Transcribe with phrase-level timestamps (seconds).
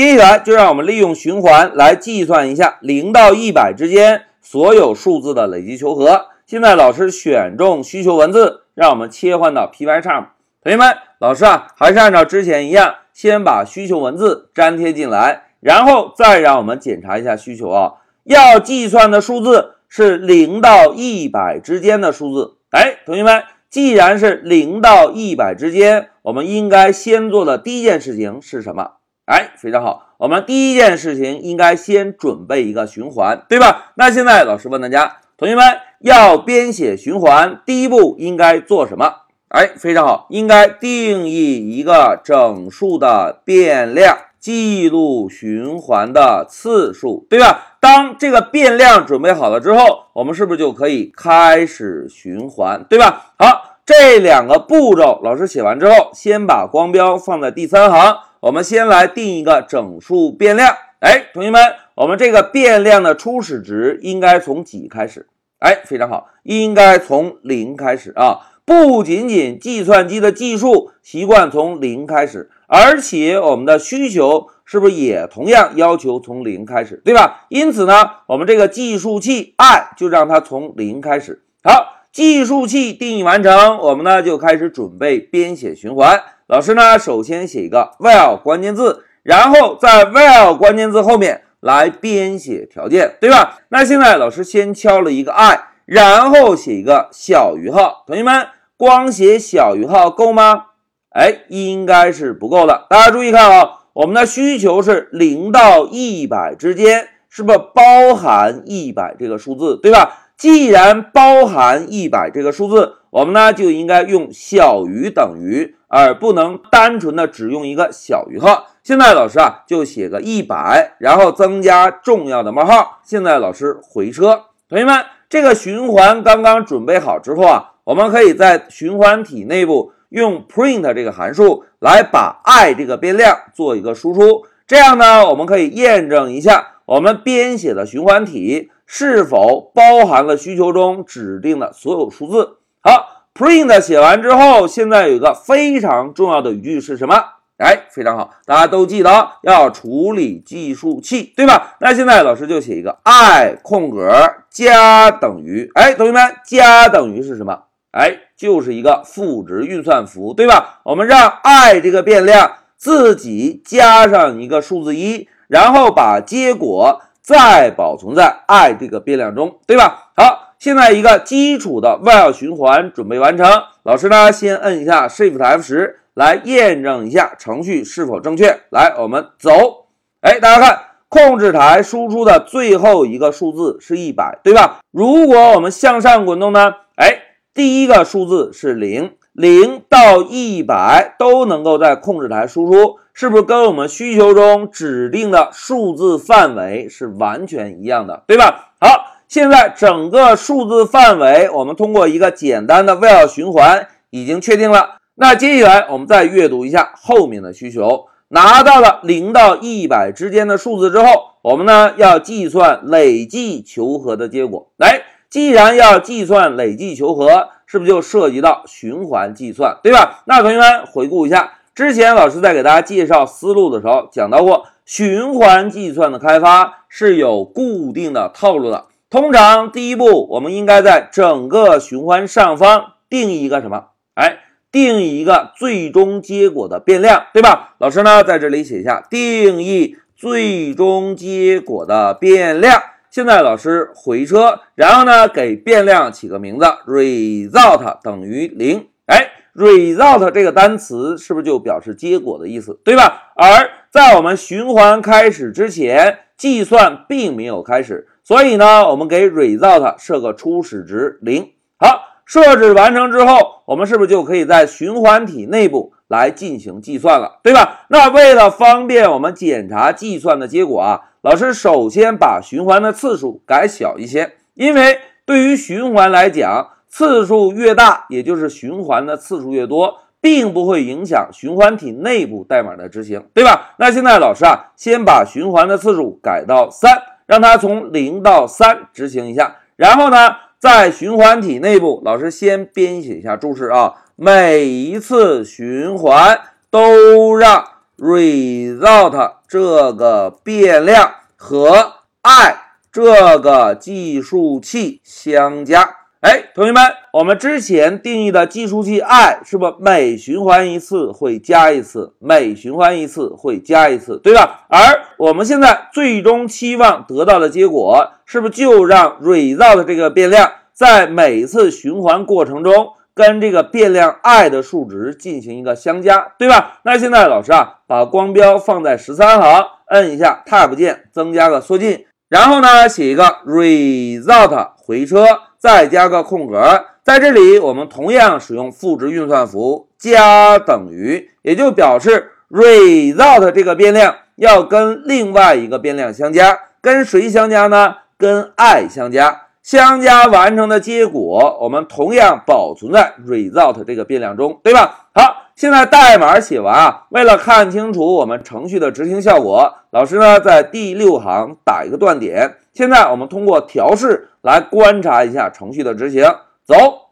[0.00, 6.28] 接下来就让我们利用循环来计算一下零到一百之间所有数字的累积求和。
[6.46, 10.28] 现在老师选中需求文字，让我们切换到 Pycharm。
[10.62, 17.92] 同学们，老师啊，还是按照之前一样，先把需求文字粘贴进来，然后再让我们检查一下需求啊。
[18.24, 22.56] 要计算的数字是零到一百之间的数字。
[22.70, 28.92] 哎，同学们，既然是零到一百之间，我们应该先做的第一件事情是什么？
[29.30, 33.92] 哎，非常好，我们第一件事情应该先准备一个循环，对吧？
[33.94, 35.64] 那现在老师问大家，同学们
[36.00, 39.14] 要编写循环，第一步应该做什么？
[39.50, 47.76] 哎，非常好，应该定义一个整数的变量，记录循环的次数，对吧？
[47.78, 53.32] 当这个变量准备好了之后，我们是不是就可以开始循环，对吧？
[53.38, 58.16] 好，这两个步骤老师写完之后，先把光标放在第三行。
[58.40, 60.74] 我们先来定一个整数变量。
[61.00, 61.62] 哎，同学们，
[61.94, 65.28] 我们这个变量的初始值应该从几开始？
[65.58, 68.40] 哎，非常好，应该从零开始啊。
[68.64, 74.48] 不仅仅计算机的计数习惯从零开始，而且我们的需求。
[74.70, 77.44] 是不是也同样要求从零开始，对吧？
[77.48, 81.42] 因此呢，我们这个计数器 i 就让它从零开始。
[81.64, 86.22] 好，计数器定义完成，我们呢就开始准备编写循环。
[86.50, 93.60] 老师呢，首先写一个 while 关键字，然后在 while 关键字后面来编写条件，对吧？
[93.68, 98.02] 那现在老师先敲了一个 i，然后写一个小于号。
[98.04, 100.64] 同学们，光写小于号够吗？
[101.10, 102.84] 哎，应该是不够的。
[102.90, 103.76] 大家注意看啊。
[103.92, 110.29] 我们的需求是零到一百之间，是不是包含一百这个数字，对吧？
[110.40, 118.68] 既然包含一百这个数字，我们呢就应该用小于等于，而不能单纯的只用一个小于号。
[118.82, 123.00] 现在老师啊就写个一百，然后增加重要的冒号。
[123.04, 129.92] 现在老师回车，同学们，这个循环刚刚准备好之后啊，我们可以在循环体内部。
[130.08, 142.56] 用 print 这个函数来把 i 这个变量做一个输出，这样呢，我们可以验证一下我们编写的循环体是否包含了需求中指定的所有数字。
[142.80, 147.14] 好，print 写完之后，现在有一个非常重要的语句是什么？
[147.58, 151.76] 哎，非常好，大家都记得要处理计数器，对吧？
[151.78, 154.10] 那现在老师就写一个 i 空格
[154.50, 157.66] 加等于，哎，同学们，加等于是什么？
[157.92, 160.80] 哎，就是一个赋值运算符，对吧？
[160.82, 170.12] 我们让 i 这个变量自己加上一个数字一，然后把结果再保存在 i 这个变量中，对吧？
[170.16, 173.46] 好，现在一个基础的 while 循环准备完成。
[173.82, 178.60] 老师呢，先摁一下 Shift F 十来验证一下程序是否正确。
[178.70, 179.88] 来，我们走。
[180.20, 180.78] 哎，大家看，
[181.08, 184.78] 控制台输出的最后一个数字是一百，对吧？
[184.92, 186.74] 如果我们向上滚动呢？
[186.94, 187.24] 哎。
[187.52, 198.74] 第一个数字是零，零到一百都能够在控制台输出，是不是跟我们需求中指定的数字范围是完全一样的，对吧？
[198.78, 204.96] 好，现在整个数字范围我们通过一个简单的 while 循环已经确定了。
[205.14, 211.06] 那接下来我们再阅读一下后面的需求，拿到了零到一百之间的数字之后，
[211.40, 215.00] 我们呢要计算累计求和的结果，来。
[215.30, 220.24] 既然要计算累计求和，是不是就涉及到循环计算，对吧？
[220.24, 228.86] 那同学们回顾一下，之前老师在给大家介绍思路的时候讲到过，循环计算的开发是有固定的套路的。
[229.08, 233.84] 通常第一步，我们应该在整个循环上方定义一个什么？
[234.14, 234.38] 哎，
[234.72, 237.76] 定义一个最终结果的变量，对吧？
[237.78, 242.82] 老师呢在这里写一下定义最终结果的变量。
[243.10, 248.86] 现在老师回车，然后呢，给变量起个名字，result 等于零。
[249.06, 253.32] 哎，result 这个单词是不是就表示结果的意思，对吧？
[253.34, 261.50] 而在我们循环开始之前，计算并没有开始，所以呢，我们给 result 设个初始值零。
[261.80, 267.86] 好，设置完成之后，我们是不是就可以在循环体内部来进行计算了，对吧？
[267.88, 271.00] 那为了方便我们检查计算的结果啊。
[271.22, 283.74] 老师首先把循环的次数改小一些，因为对于循环来讲，次数越大，也就是循环的次数越多，并不会影响循环体内部代码的执行，对吧？
[283.78, 289.56] 那现在老师啊，先把循环的次数改到三，让它从零到三执行一下。
[289.76, 296.40] 然后呢，在循环体内部，老师先编写一下注释啊，每一次循环
[296.70, 297.62] 都让
[297.98, 299.39] result。
[299.50, 302.54] 这个变量和 i
[302.92, 305.96] 这个计数器相加。
[306.20, 314.66] 哎，同学们，我们之前定义的计数器 i 是不每循环一次会加一次，每循环一次会加一次，对吧？
[314.68, 314.78] 而
[315.18, 326.80] 我们现在最终期望得到的结果，是不是就让 result 这个变量在每次循环过程中跟这个变量 i 的数值进行一个相加，对吧？
[326.84, 335.24] 那现在老师啊，把光标放在十三行，摁一下 Tab 键，增加个缩进，然后呢，写一个 result 回车。
[335.60, 347.96] 再加个空格，在这里我们同样使用赋值运算符加等于，也就表示 result 这个变量要跟另外一个变量相加，跟谁相加呢？
[348.16, 355.08] 跟 i 相加，相加完成的结果我们同样保存在 result 这个变量中，对吧？
[355.14, 362.56] 好，现在代码写完啊，为了看清楚我们程序的执行效果，老师呢在第六行打一个断点。
[362.72, 364.28] 现在我们通过调试。
[364.42, 366.24] 来观察一下程序的执行，
[366.64, 367.10] 走，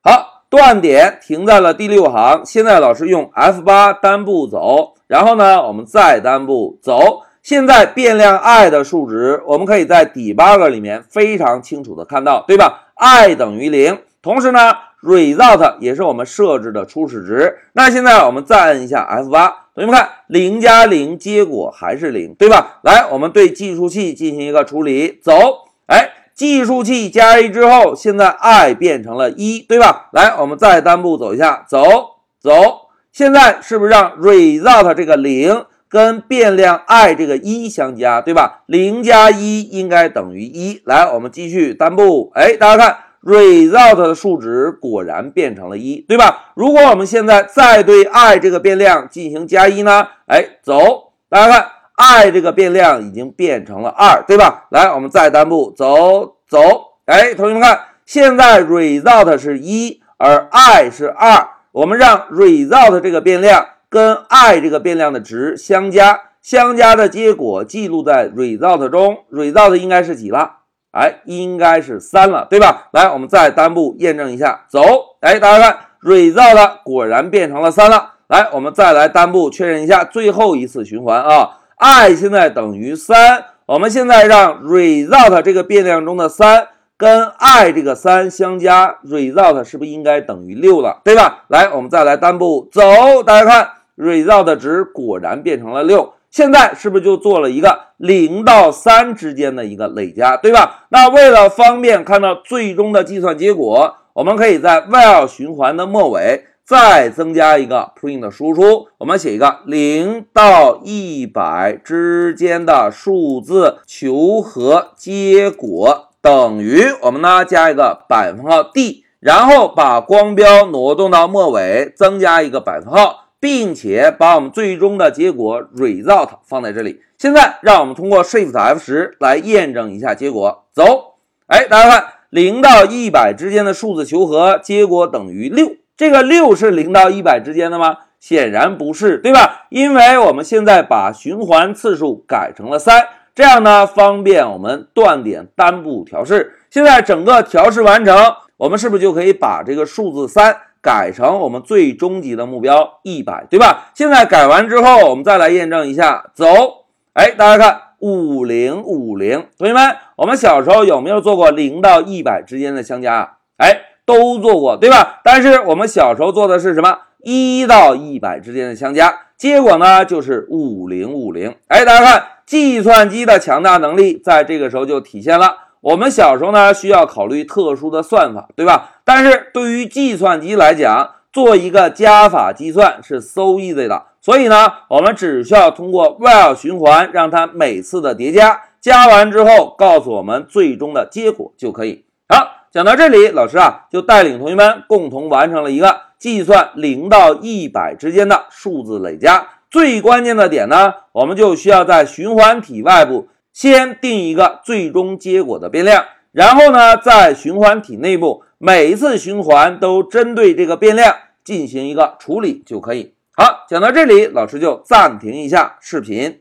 [0.00, 2.42] 好，断点停在了第六行。
[2.44, 7.22] 现在老师用 F8 单步走，然后呢，我们再单步走。
[7.46, 17.56] 现在变量 i 的数值，我们可以在 debug 里面非常清楚的看到，对吧？i 等于零，同时呢，result 也是我们设置的初始值。
[17.74, 22.80] 那现在我们再按一下 F8，同学们看，零加零，结果还是零，对吧？
[22.82, 25.36] 来，我们对计数器进行一个处理，走，
[25.86, 26.14] 哎。
[26.34, 30.08] 计数器加一之后，现在 i 变成了一，对吧？
[30.12, 31.80] 来，我们再单步走一下，走
[32.40, 32.88] 走。
[33.12, 35.64] 现在是不是让 result 这个零
[35.96, 38.64] 跟变量 i 这个一相加，对吧？
[38.66, 40.82] 零加一应该等于一。
[40.84, 42.30] 来，我们继续单步。
[42.34, 46.52] 哎，大家看，result 的数值果然变成了一，对吧？
[46.54, 50.08] 如果我们现在再对 i 这个变量进行加一呢？
[50.26, 51.66] 哎，走，大家看。
[51.94, 54.66] i 这个变量已经变成了二，对吧？
[54.70, 56.58] 来，我们再单步走走。
[57.06, 61.48] 哎，同学们看，现在 result 是一，而 i 是二。
[61.72, 63.64] 我们让 result 这个变量
[63.96, 69.20] 跟 i 这个变量的值相加，相加的结果记录在 result 中。
[69.32, 70.56] result 应该是几了？
[70.92, 72.88] 哎，应该是三了，对吧？
[72.92, 74.82] 来，我们再单步验证一下，走。
[75.20, 78.16] 哎，大家看，result 果然变成了三了。
[78.26, 81.60] 来，我们再来单步确认一下最后一次循环啊。
[81.76, 91.44] i 现在等于三，我们现在让 result 这个变量中的三跟 i 这个三相加，result 是不是应该等于六了，对吧？
[91.48, 100.86] 来，我们再来单步走，大家看 result 值果然变成了六，现在是不是就做了一个零到三之间的一个累加，对吧？
[100.90, 106.44] 那为了方便看到最终的计算结果，我们可以在 while 循环的末尾。
[106.68, 127.02] 再增加一个 print 的输出，我们写一个零到一百之间的数字求和结果等于我们呢加一个百分号 d，然后把光标挪动到末尾，增加一个百分号，并且把我们最终的结果 result 放在这里。
[127.18, 130.64] 现在让我们通过 Shift F 十来验证一下结果。
[130.72, 131.14] 走，
[131.46, 135.76] 哎，大家看零到一百之间的数字求和结果等于六。
[135.96, 137.98] 这个六是零到一百之间的吗？
[138.20, 139.66] 显然不是，对吧？
[139.70, 146.54] 因为我们现在把循环次数改成了三，这样呢方便我们断点单步调试。
[146.70, 148.14] 现在整个调试完成，
[148.56, 153.90] 我们是不是就可以把这个数字三改成我们最终极的目标一百，对吧？
[153.92, 156.46] 现在改完之后，我们再来验证一下，走，
[157.14, 163.32] 哎，大家看五零五零，同学们，我们小时候有没有做过零到一百之间的相加啊？
[163.56, 163.80] 哎。
[164.06, 165.20] 都做过，对吧？
[165.24, 166.96] 但是我们小时候做的是什么？
[167.24, 171.56] 一到一百之间的相加，结果呢就是五零五零。
[171.66, 175.65] 哎，大家看，计算机的强大能力在这个时候就体现了。
[175.86, 178.90] 我们小时候呢需要考虑特殊的算法，对吧？
[179.04, 184.06] 但是对于计算机来讲，做一个加法计算是 so easy 的。
[184.20, 192.04] 所以呢，我们只需要通过 while 循环，让它每次的叠加，加完之后告诉我们最终的结果就可以。
[192.28, 192.54] 好。
[192.72, 199.46] 讲到这里，老师啊就带领同学们共同完成了一个计算零到一百之间的数字累加。
[199.70, 213.14] 最关键的点呢，我们就需要在循环体外部先定一个最终结果的变量，然后呢，在循环体内部每一次循环都针对这个变量进行一个处理就可以。
[213.34, 216.40] 好，讲到这里，老师就暂停一下视频。